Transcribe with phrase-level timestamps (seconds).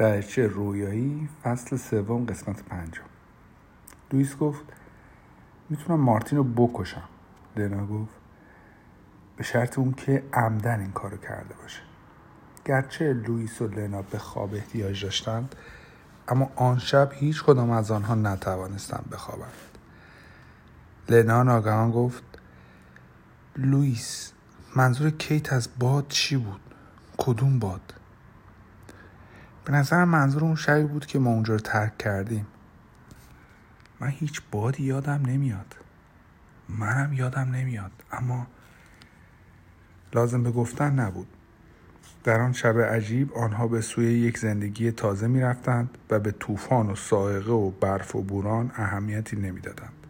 [0.00, 3.02] درچه رویایی فصل سوم قسمت پنجم.
[4.12, 4.64] لوئیس گفت
[5.70, 7.08] می‌تونم مارتین رو بکشم.
[7.56, 8.14] لنا گفت
[9.36, 11.80] به شرط اون که عمدن این کارو کرده باشه.
[12.64, 15.54] گرچه لوئیس و لنا به خواب احتیاج داشتند
[16.28, 19.78] اما آن شب هیچ کدام از آنها نتوانستند بخوابند.
[21.08, 22.24] لنا ناگهان گفت
[23.56, 24.32] لوئیس
[24.76, 26.60] منظور کیت از باد چی بود؟
[27.18, 27.99] کدوم باد؟
[29.70, 32.46] به نظر منظور اون شبی بود که ما اونجا رو ترک کردیم
[34.00, 35.76] من هیچ بادی یادم نمیاد
[36.68, 38.46] منم یادم نمیاد اما
[40.14, 41.26] لازم به گفتن نبود
[42.24, 46.90] در آن شب عجیب آنها به سوی یک زندگی تازه می رفتند و به طوفان
[46.90, 50.06] و سائقه و برف و بوران اهمیتی نمی‌دادند.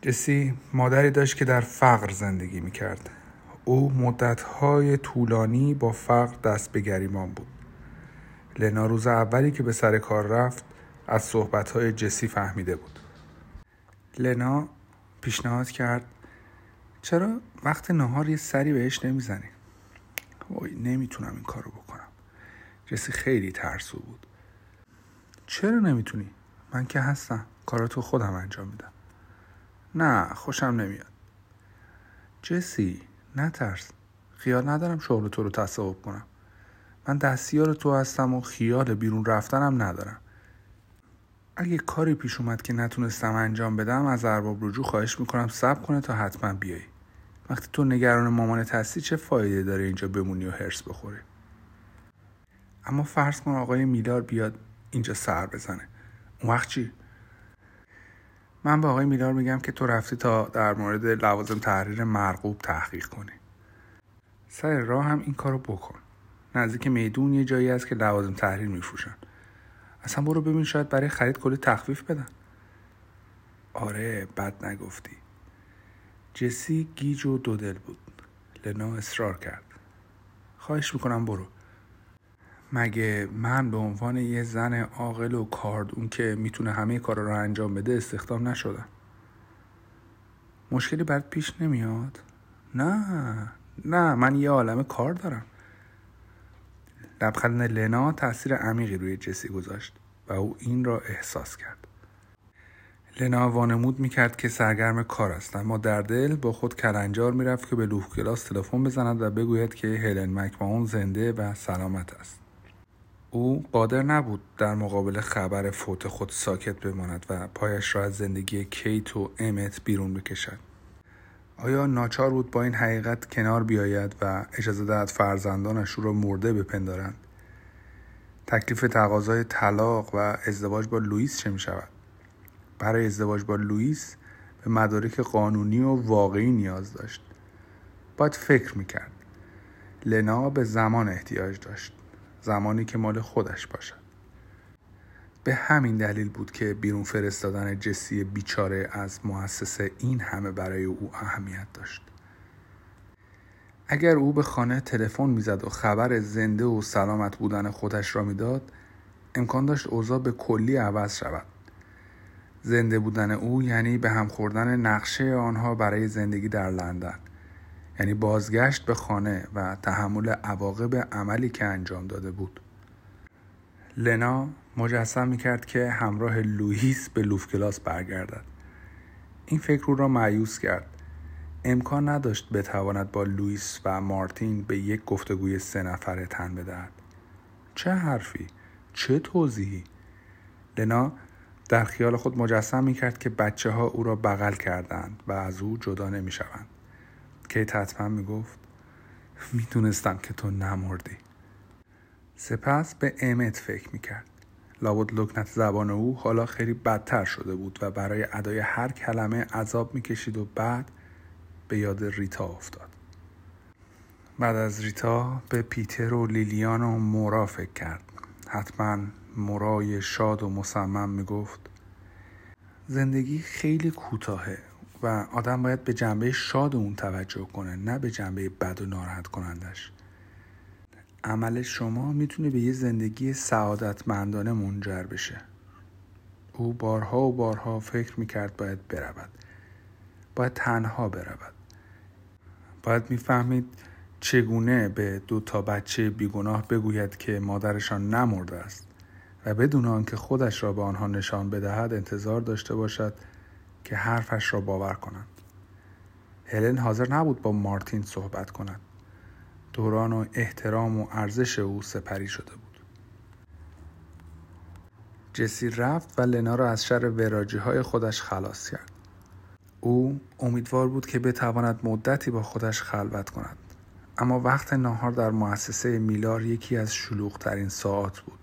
[0.00, 3.10] جسی مادری داشت که در فقر زندگی می کرد.
[3.64, 7.61] او مدتهای طولانی با فقر دست به گریمان بود.
[8.58, 10.64] لنا روز اولی که به سر کار رفت
[11.06, 12.98] از صحبتهای جسی فهمیده بود.
[14.18, 14.68] لنا
[15.20, 16.04] پیشنهاد کرد
[17.02, 19.48] چرا وقت نهار یه سری بهش نمی‌زنی؟
[20.50, 22.08] وای نمی‌تونم این کارو بکنم.
[22.86, 24.26] جسی خیلی ترسو بود.
[25.46, 26.30] چرا نمی‌تونی؟
[26.74, 27.46] من که هستم.
[27.66, 28.92] کاراتو خودم انجام میدم.
[29.94, 31.12] نه خوشم نمیاد.
[32.42, 33.02] جسی
[33.36, 33.90] نترس.
[34.36, 36.26] خیال ندارم شغل تو رو تصاحب کنم.
[37.08, 40.18] من دستیار تو هستم و خیال بیرون رفتنم ندارم.
[41.56, 46.00] اگه کاری پیش اومد که نتونستم انجام بدم از ارباب رجوع خواهش می‌کنم سب کنه
[46.00, 46.82] تا حتما بیای.
[47.50, 51.16] وقتی تو نگران مامانت هستی چه فایده داره اینجا بمونی و هرس بخوری؟
[52.86, 54.58] اما فرض کن آقای میلار بیاد
[54.90, 55.88] اینجا سر بزنه.
[56.42, 56.92] اون وقت چی؟
[58.64, 63.06] من به آقای میلار میگم که تو رفتی تا در مورد لوازم تحریر مرغوب تحقیق
[63.06, 63.32] کنی.
[64.48, 65.98] سر راه هم این کارو بکن.
[66.54, 69.14] نزدیک میدون یه جایی هست که لوازم تحریر میفروشن.
[70.04, 72.26] اصلا برو ببین شاید برای خرید کلی تخفیف بدن.
[73.74, 75.16] آره بد نگفتی.
[76.34, 78.22] جسی گیج و دودل بود.
[78.66, 79.62] لنا اصرار کرد.
[80.58, 81.46] خواهش می‌کنم برو.
[82.72, 87.74] مگه من به عنوان یه زن عاقل و کاردون که می‌تونه همه کارا رو انجام
[87.74, 88.88] بده استخدام نشدم؟
[90.70, 92.20] مشکلی برات پیش نمیاد؟
[92.74, 93.52] نه
[93.84, 95.42] نه من یه عالم کار دارم.
[97.22, 99.94] لبخند لنا تاثیر عمیقی روی جسی گذاشت
[100.28, 101.78] و او این را احساس کرد.
[103.20, 107.76] لنا وانمود می‌کرد که سرگرم کار است اما در دل با خود کلنجار می‌رفت که
[107.76, 112.38] به لوح کلاس تلفن بزند و بگوید که هلن مکماون زنده و سلامت است.
[113.30, 118.64] او قادر نبود در مقابل خبر فوت خود ساکت بماند و پایش را از زندگی
[118.64, 120.71] کیت و امت بیرون بکشد.
[121.62, 126.52] آیا ناچار بود با این حقیقت کنار بیاید و اجازه دهد فرزندانش او را مرده
[126.52, 127.14] بپندارند؟
[128.46, 131.88] تکلیف تقاضای طلاق و ازدواج با لوئیس چه می شود
[132.78, 134.16] برای ازدواج با لوئیس
[134.64, 137.22] به مدارک قانونی و واقعی نیاز داشت.
[138.16, 139.12] باید فکر می‌کرد.
[140.06, 141.92] لنا به زمان احتیاج داشت.
[142.40, 144.01] زمانی که مال خودش باشد.
[145.44, 151.10] به همین دلیل بود که بیرون فرستادن جسی بیچاره از مؤسسه این همه برای او
[151.14, 152.02] اهمیت داشت.
[153.88, 158.72] اگر او به خانه تلفن می‌زد و خبر زنده و سلامت بودن خودش را می‌داد
[159.34, 161.46] امکان داشت اوضاع به کلی عوض شود.
[162.62, 167.18] زنده بودن او یعنی به هم خوردن نقشه آنها برای زندگی در لندن
[168.00, 172.60] یعنی بازگشت به خانه و تحمل عواقب عملی که انجام داده بود.
[173.96, 178.44] لنا مجسم می‌کرد که همراه لوئیس به لوف کلاس برگردد.
[179.46, 180.86] این فکر او را معیوس کرد.
[181.64, 186.92] امکان نداشت بتواند با لوئیس و مارتین به یک گفتگوی سه نفره تن بدهد.
[187.74, 188.46] چه حرفی؟
[188.94, 189.84] چه توضیحی؟
[190.78, 191.12] لنا
[191.68, 195.60] در خیال خود مجسم می کرد که بچه ها او را بغل کردند و از
[195.60, 196.66] او جدا نمی شوند.
[197.48, 198.26] کیت حتما می
[200.22, 201.21] که تو نمردی.
[202.44, 204.26] سپس به امت فکر می کرد.
[204.82, 209.94] لابد لکنت زبان او حالا خیلی بدتر شده بود و برای ادای هر کلمه عذاب
[209.94, 210.90] می‌کشید و بعد
[211.68, 212.88] به یاد ریتا افتاد.
[214.38, 218.02] بعد از ریتا به پیتر و لیلیان و مورا فکر کرد.
[218.48, 218.98] حتما
[219.36, 221.60] مرای شاد و مصمم می‌گفت
[222.86, 224.58] زندگی خیلی کوتاهه
[225.02, 229.26] و آدم باید به جنبه شاد اون توجه کنه نه به جنبه بد و ناراحت
[229.26, 229.92] کنندش
[231.24, 235.40] عمل شما می‌تونه به یه زندگی سعادتمندانه منجر بشه.
[236.52, 239.28] او بارها و بارها فکر می‌کرد باید برود.
[240.36, 241.52] باید تنها برود.
[242.82, 243.64] باید می‌فهمید
[244.20, 248.86] چگونه به دو تا بچه بیگناه بگوید که مادرشان نمرده است
[249.46, 253.14] و بدون آنکه خودش را به آنها نشان بدهد انتظار داشته باشد
[253.84, 255.26] که حرفش را باور کنند.
[256.46, 258.80] هلن حاضر نبود با مارتین صحبت کند.
[259.72, 262.78] دوران و احترام و ارزش او سپری شده بود.
[265.34, 268.90] جسی رفت و لنا را از شر وراجی های خودش خلاص کرد.
[269.80, 273.56] او امیدوار بود که بتواند مدتی با خودش خلوت کند.
[274.18, 278.38] اما وقت ناهار در مؤسسه میلار یکی از شلوغترین ساعات بود.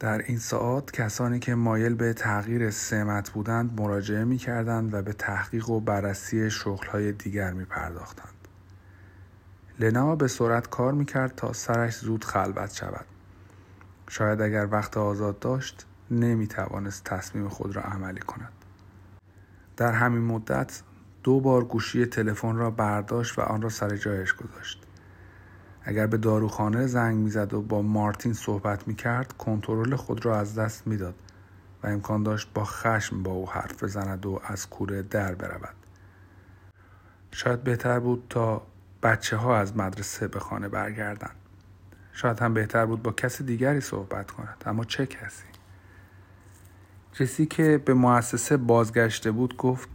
[0.00, 5.12] در این ساعات کسانی که مایل به تغییر سمت بودند مراجعه می کردند و به
[5.12, 8.35] تحقیق و بررسی شغلهای دیگر می پرداختند.
[9.80, 13.06] لنا به سرعت کار می کرد تا سرش زود خلوت شود.
[14.08, 18.52] شاید اگر وقت آزاد داشت نمی توانست تصمیم خود را عملی کند.
[19.76, 20.82] در همین مدت
[21.22, 24.82] دو بار گوشی تلفن را برداشت و آن را سر جایش گذاشت.
[25.82, 30.86] اگر به داروخانه زنگ می‌زد و با مارتین صحبت می‌کرد کنترل خود را از دست
[30.86, 31.14] می‌داد
[31.82, 35.74] و امکان داشت با خشم با او حرف بزند و از کوره در برود
[37.30, 38.62] شاید بهتر بود تا
[39.06, 41.36] بچه ها از مدرسه به خانه برگردند
[42.12, 45.44] شاید هم بهتر بود با کسی دیگری صحبت کند اما چه کسی؟
[47.12, 49.88] جسی که به مؤسسه بازگشته بود گفت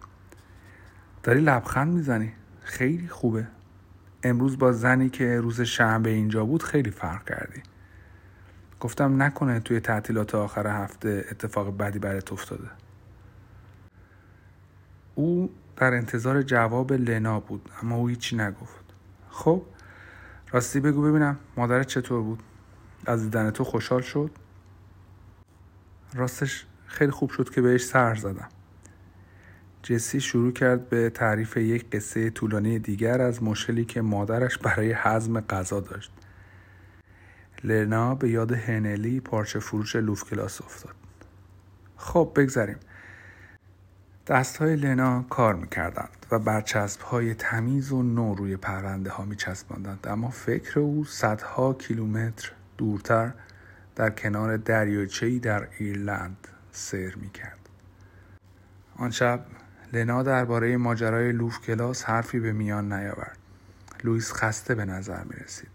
[1.23, 3.47] داری لبخند می‌زنی؟ خیلی خوبه.
[4.23, 7.61] امروز با زنی که روز شنبه اینجا بود خیلی فرق کردی.
[8.79, 12.69] گفتم نکنه توی تعطیلات آخر هفته اتفاق بدی برات افتاده.
[15.15, 18.80] او در انتظار جواب لنا بود اما او هیچی نگفت.
[19.41, 19.61] خب
[20.51, 22.43] راستی بگو ببینم مادرت چطور بود
[23.05, 24.31] از دیدن تو خوشحال شد
[26.13, 28.47] راستش خیلی خوب شد که بهش سر زدم
[29.83, 35.39] جسی شروع کرد به تعریف یک قصه طولانی دیگر از مشکلی که مادرش برای حزم
[35.39, 36.11] غذا داشت.
[37.63, 40.95] لرنا به یاد هنلی پارچه فروش لوف کلاس افتاد.
[41.97, 42.77] خب بگذاریم.
[44.27, 50.07] دست های لنا کار می‌کردند و برچسب های تمیز و نو روی پرونده ها میچسباندند
[50.07, 53.31] اما فکر او صدها کیلومتر دورتر
[53.95, 57.59] در کنار دریاچه‌ای در ایرلند سیر می‌کرد.
[58.95, 59.45] آن شب
[59.93, 63.37] لنا درباره ماجرای لوف کلاس حرفی به میان نیاورد.
[64.03, 65.69] لوئیس خسته به نظر می رسید.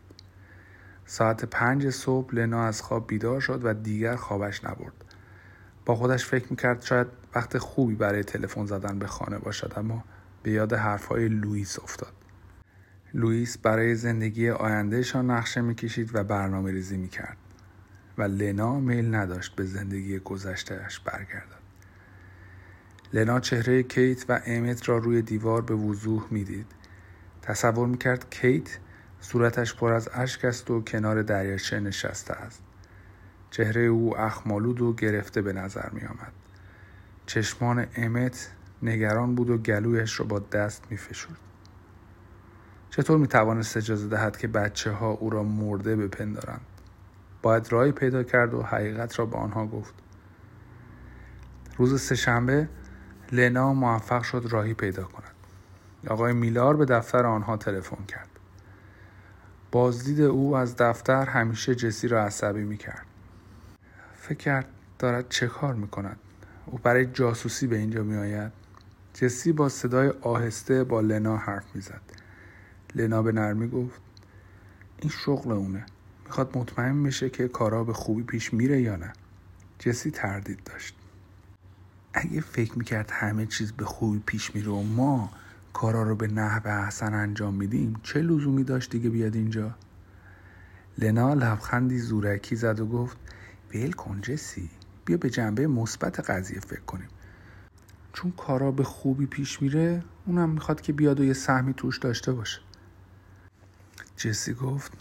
[1.06, 5.05] ساعت پنج صبح لنا از خواب بیدار شد و دیگر خوابش نبرد.
[5.86, 10.04] با خودش فکر می‌کرد شاید وقت خوبی برای تلفن زدن به خانه باشد اما
[10.42, 12.12] به یاد حرفهای لوئیس افتاد.
[13.14, 17.36] لوئیس برای زندگی آیندهشان نقشه می‌کشید و برنامه ریزی می‌کرد
[18.18, 21.66] و لنا میل نداشت به زندگی گذشتهش برگردد.
[23.12, 26.66] لنا چهره کیت و امت را روی دیوار به وضوح می‌دید.
[27.42, 28.78] تصور می‌کرد کیت
[29.20, 32.62] صورتش پر از اشک است و کنار دریاچه نشسته است.
[33.56, 36.32] چهره او اخمالود و گرفته به نظر می آمد.
[37.26, 38.50] چشمان امت
[38.82, 41.36] نگران بود و گلویش را با دست می فشود.
[42.90, 46.60] چطور می توانست اجازه دهد که بچه ها او را مرده بپندارند؟
[47.42, 49.94] باید راهی پیدا کرد و حقیقت را به آنها گفت.
[51.76, 52.68] روز سهشنبه
[53.32, 55.34] لنا موفق شد راهی پیدا کند
[56.08, 58.28] آقای میلار به دفتر آنها تلفن کرد
[59.72, 63.06] بازدید او از دفتر همیشه جسی را عصبی می کرد
[64.26, 64.66] فکر کرد
[64.98, 66.16] دارد چه کار می کند
[66.66, 68.52] او برای جاسوسی به اینجا می آید
[69.14, 72.00] جسی با صدای آهسته با لنا حرف می زد
[72.94, 74.00] لنا به نرمی گفت
[74.98, 75.86] این شغل اونه.
[76.24, 79.12] می‌خواد مطمئن بشه که کارا به خوبی پیش میره یا نه.
[79.78, 80.94] جسی تردید داشت.
[82.14, 85.30] اگه فکر می‌کرد همه چیز به خوبی پیش میره و ما
[85.72, 89.74] کارا رو به نحو احسن انجام میدیم چه لزومی داشت دیگه بیاد اینجا؟
[90.98, 93.16] لنا لبخندی زورکی زد و گفت
[93.76, 94.70] ول کن جسی.
[95.04, 97.08] بیا به جنبه مثبت قضیه فکر کنیم.
[98.12, 102.32] چون کارا به خوبی پیش میره اونم می‌خواد که بیاد و یه سهمی توش داشته
[102.32, 102.60] باشه.
[104.16, 104.92] جسی گفت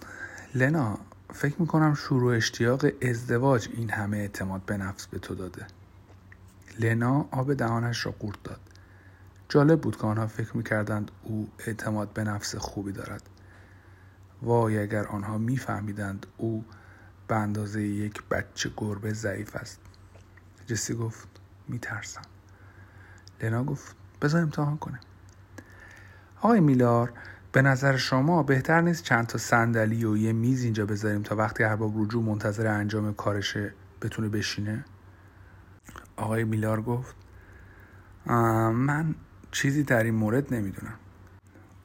[0.55, 0.99] لنا
[1.33, 5.67] فکر می‌کنم شروع اشتیاق ازدواج این همه اعتماد به نفس به تو داده.
[6.79, 8.59] لنا آب دهانش را قورت داد.
[9.49, 13.29] جالب بود که آنها فکر می‌کردند او اعتماد به نفس خوبی دارد.
[14.41, 16.65] وای اگر آنها میفهمیدند او
[17.27, 19.79] به اندازه یک بچه گربه ضعیف است.
[20.67, 21.27] جسی گفت
[21.67, 22.21] میترسم.
[23.43, 24.99] لنا گفت بذار امتحان کنه
[26.41, 27.13] آقای میلار
[27.51, 31.63] به نظر شما بهتر نیست چند تا صندلی و یه میز اینجا بذاریم تا وقتی
[31.63, 34.85] ارباب رجوع منتظر انجام کارشه بتونه بشینه؟
[36.15, 37.15] آقای میلار گفت
[38.25, 39.15] من
[39.51, 40.93] چیزی در این مورد نمی‌دونم.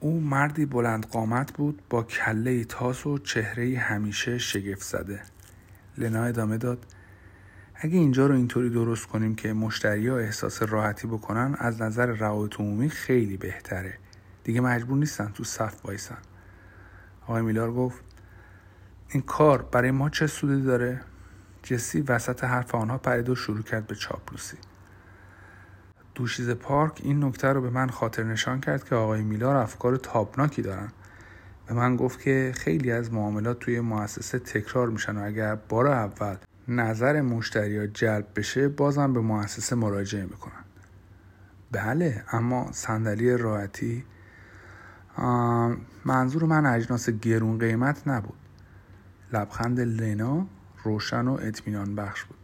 [0.00, 5.22] او مردی بلند قامت بود با کله تاس و چهره همیشه شگفت زده.
[5.98, 6.86] لنا ادامه داد
[7.74, 12.60] اگه اینجا رو اینطوری درست کنیم که مشتری ها احساس راحتی بکنن از نظر روابط
[12.60, 13.98] عمومی خیلی بهتره.
[14.44, 16.18] دیگه مجبور نیستن تو صف وایسن.
[17.22, 18.04] آقای میلار گفت
[19.08, 21.00] این کار برای ما چه سودی داره؟
[21.62, 24.56] جسی وسط حرف آنها پرید و شروع کرد به چاپلوسی.
[26.14, 30.62] دوشیز پارک این نکته رو به من خاطر نشان کرد که آقای میلار افکار تابناکی
[30.62, 30.88] دارن.
[31.66, 36.36] به من گفت که خیلی از معاملات توی مؤسسه تکرار میشن و اگر بار اول
[36.68, 40.64] نظر مشتری جلب بشه بازم به مؤسسه مراجعه می‌کنن.
[41.72, 44.04] بله اما صندلی راحتی
[46.04, 48.38] منظور من اجناس گرون قیمت نبود.
[49.32, 50.46] لبخند لنا
[50.84, 52.38] روشن و اطمینان بخش بود.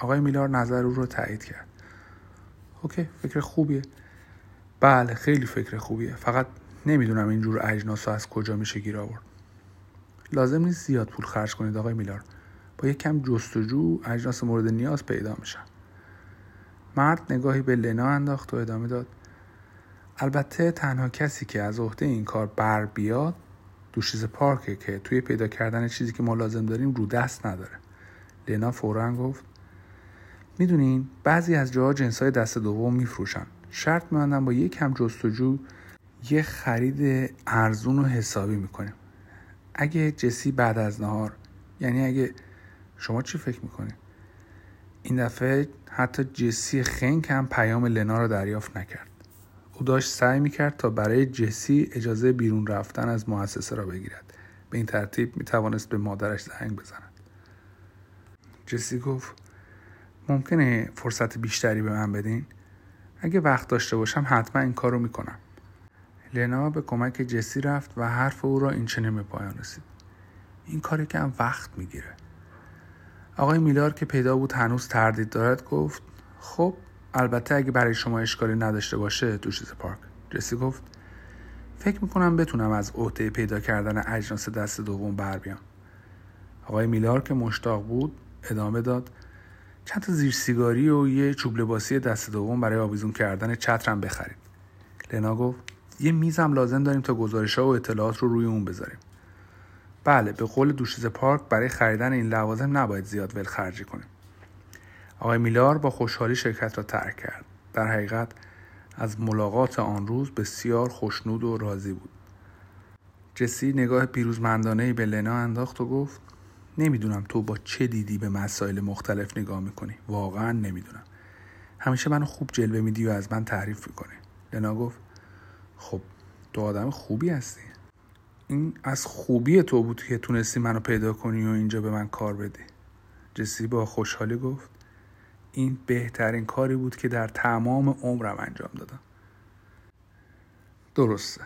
[0.00, 1.66] آقای میلار نظر او رو تایید کرد.
[2.82, 3.82] اوکی فکر خوبیه.
[4.80, 6.16] بله خیلی فکر خوبیه.
[6.16, 6.46] فقط
[6.86, 9.22] نمی‌دونم اینجور اجناس از کجا میشه گیر آورد.
[10.32, 12.22] لازم نیست زیاد پول خرج کنید آقای میلار
[12.78, 15.64] با یک کم جستجو اجناس مورد نیاز پیدا میشن.
[16.96, 19.06] مرد نگاهی به لنا انداخت و ادامه داد.
[20.18, 23.34] البته تنها کسی که از عهده این کار بر بیاد
[23.92, 27.78] دوشیز پارکه که توی پیدا کردن چیزی که ما لازم داریم رو دست نداره.
[28.48, 29.44] لنا فورا گفت
[30.58, 33.46] می‌دونین بعضی از جاها جنس های دست دوم میفروشن.
[33.70, 35.58] شرط میبندن با یک کم جستجو
[36.30, 38.92] یه خرید ارزون و حسابی می‌کنیم.
[39.74, 41.36] اگه جسی بعد از نهار
[41.80, 42.34] یعنی اگه
[42.96, 43.94] شما چی فکر می‌کنید
[45.02, 49.08] این دفعه حتی جسی خنک هم پیام لنا رو دریافت نکرد.
[49.74, 54.32] او داشت سعی می‌کرد تا برای جسی اجازه بیرون رفتن از مؤسسه را بگیرد.
[54.70, 57.10] به این ترتیب می‌توانست به مادرش زنگ بزند.
[58.66, 59.34] جسی گفت
[60.30, 62.46] ممکنه فرصت بیشتری به من بدین؟
[63.20, 65.38] اگه وقت داشته باشم حتما این کار رو می‌کنم.
[66.34, 69.82] لنا به کمک جسی رفت و حرف او را این چنین به پایان رسید.
[70.66, 72.14] این کاری که هم وقت می‌گیره.
[73.36, 76.02] آقای میلار که پیدا بود هنوز تردید دارد گفت
[76.38, 76.74] خب
[77.14, 79.98] البته اگه برای شما اشکالی نداشته باشه تو پارک.
[80.30, 80.82] جسی گفت
[81.78, 85.58] فکر می‌کنم بتونم از عهده پیدا کردن اجناس دست دوم بر بیام.
[86.66, 88.12] آقای میلار که مشتاق بود
[88.50, 89.10] ادامه داد
[89.84, 94.36] چند تا زیر سیگاری و یه چوب لباسی دست دوم برای آویزون کردن چترم بخرید
[95.12, 95.58] لنا گفت
[96.00, 98.98] یه میزم لازم داریم تا گزارش ها و اطلاعات رو روی اون بذاریم.
[100.04, 104.06] بله به قول دوشیز پارک برای خریدن این لوازم نباید زیاد ول خرجی کنیم.
[105.18, 107.44] آقای میلار با خوشحالی شرکت را ترک کرد.
[107.72, 108.28] در حقیقت
[108.96, 112.10] از ملاقات آن روز بسیار خوشنود و راضی بود.
[113.34, 116.20] جسی نگاه پیروزمندانه به لنا انداخت و گفت
[116.80, 119.94] نمی‌دونم تو با چه دیدی به مسائل مختلف نگاه می‌کنی.
[120.08, 121.02] واقعا نمی‌دونم.
[121.78, 124.14] همیشه منو خوب جلوه میدی و از من تعریف می‌کنی.
[124.52, 124.98] لنا گفت
[125.76, 126.00] خب
[126.52, 127.60] تو آدم خوبی هستی.
[128.48, 132.34] این از خوبی تو بود که تونستی منو پیدا کنی و اینجا به من کار
[132.34, 132.62] بدی.
[133.34, 134.70] جسی با خوشحالی گفت
[135.52, 138.98] این بهترین کاری بود که در تمام عمرم انجام دادم.
[140.94, 141.42] درسته.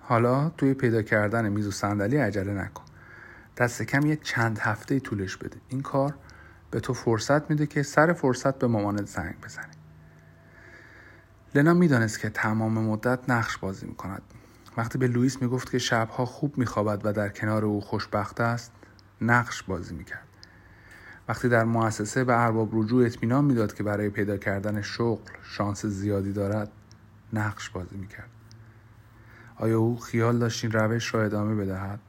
[0.00, 2.85] حالا توی پیدا کردن میز و صندلی عجله نکن.
[3.56, 5.56] دست کم یه چند هفته طولش بده.
[5.68, 6.14] این کار
[6.70, 9.74] به تو فرصت میده که سر فرصت به مامانت زنگ بزنی.
[11.54, 14.22] لنا می‌دانست که تمام مدت نقش بازی می‌کند.
[14.76, 18.72] وقتی به لوئیس می‌گفت که شبها خوب میخوابد و در کنار او خوشبخت است
[19.20, 20.26] نقش بازی می‌کرد.
[21.28, 26.32] وقتی در مؤسسه به ارباب رجوع اطمینان می‌داد که برای پیدا کردن شغل شانس زیادی
[26.32, 26.72] دارد
[27.32, 28.30] نقش بازی می‌کرد.
[29.56, 32.00] آیا او خیال داشت این روش را ادامه بدهد؟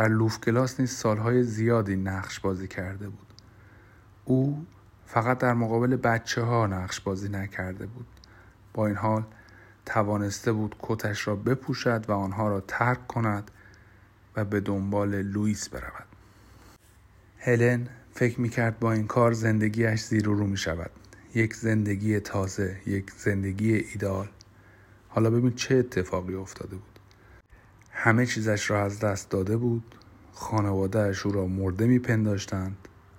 [0.00, 3.26] در لوف کلاس نیز سالهای زیادی نقش بازی کرده بود.
[4.24, 4.66] او
[5.06, 8.06] فقط در مقابل بچه ها نقش بازی نکرده بود.
[8.74, 9.24] با این حال
[9.86, 13.50] توانسته بود کتش را بپوشد و آنها را ترک کند
[14.36, 16.06] و به دنبال لوئیس برود.
[17.38, 20.90] هلن فکر می‌کرد با این کار زندگیش زیر و رو می شود
[21.34, 24.28] یک زندگی تازه یک زندگی ایدال
[25.08, 26.89] حالا ببین چه اتفاقی افتاده بود.
[28.02, 29.94] همه چیزش را از دست داده بود
[30.32, 32.76] خانوادهش او را مرده میپنداشتند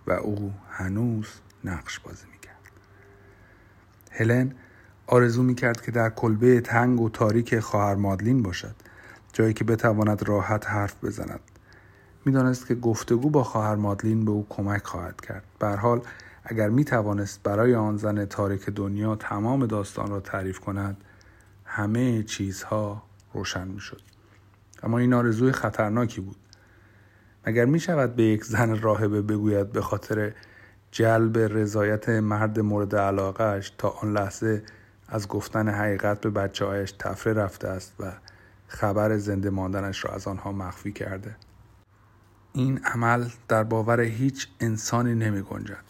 [0.08, 1.28] و او هنوز
[1.64, 2.72] نقش بازی می‌کرد.
[4.12, 4.52] هلن
[5.08, 8.76] آرزو می‌کرد که در کلبه تنگ و تاریک خواهر مادلین باشد
[9.34, 11.40] جایی که بتواند راحت حرف بزند.
[12.26, 15.44] می‌دانست که گفتگو با خواهر مادلین به او کمک خواهد کرد.
[15.60, 16.02] به حال
[16.44, 20.98] اگر می توانست برای آن زن تاریک دنیا تمام داستان را تعریف کند
[21.66, 24.11] همه چیزها روشن می شد.
[24.84, 26.38] اما این آرزوی خطرناکی بود.
[27.48, 30.34] مگر می شود به یک زن راهبه بگوید به خاطر
[30.92, 34.64] جلب رضایت مرد مورد علاقهش تا آن لحظه
[35.08, 38.12] از گفتن حقیقت به بچه هایش تفره رفته است و
[38.68, 41.36] خبر زنده ماندنش را از آنها مخفی کرده؟
[42.54, 45.84] این عمل در باور هیچ انسانی نمی گنجد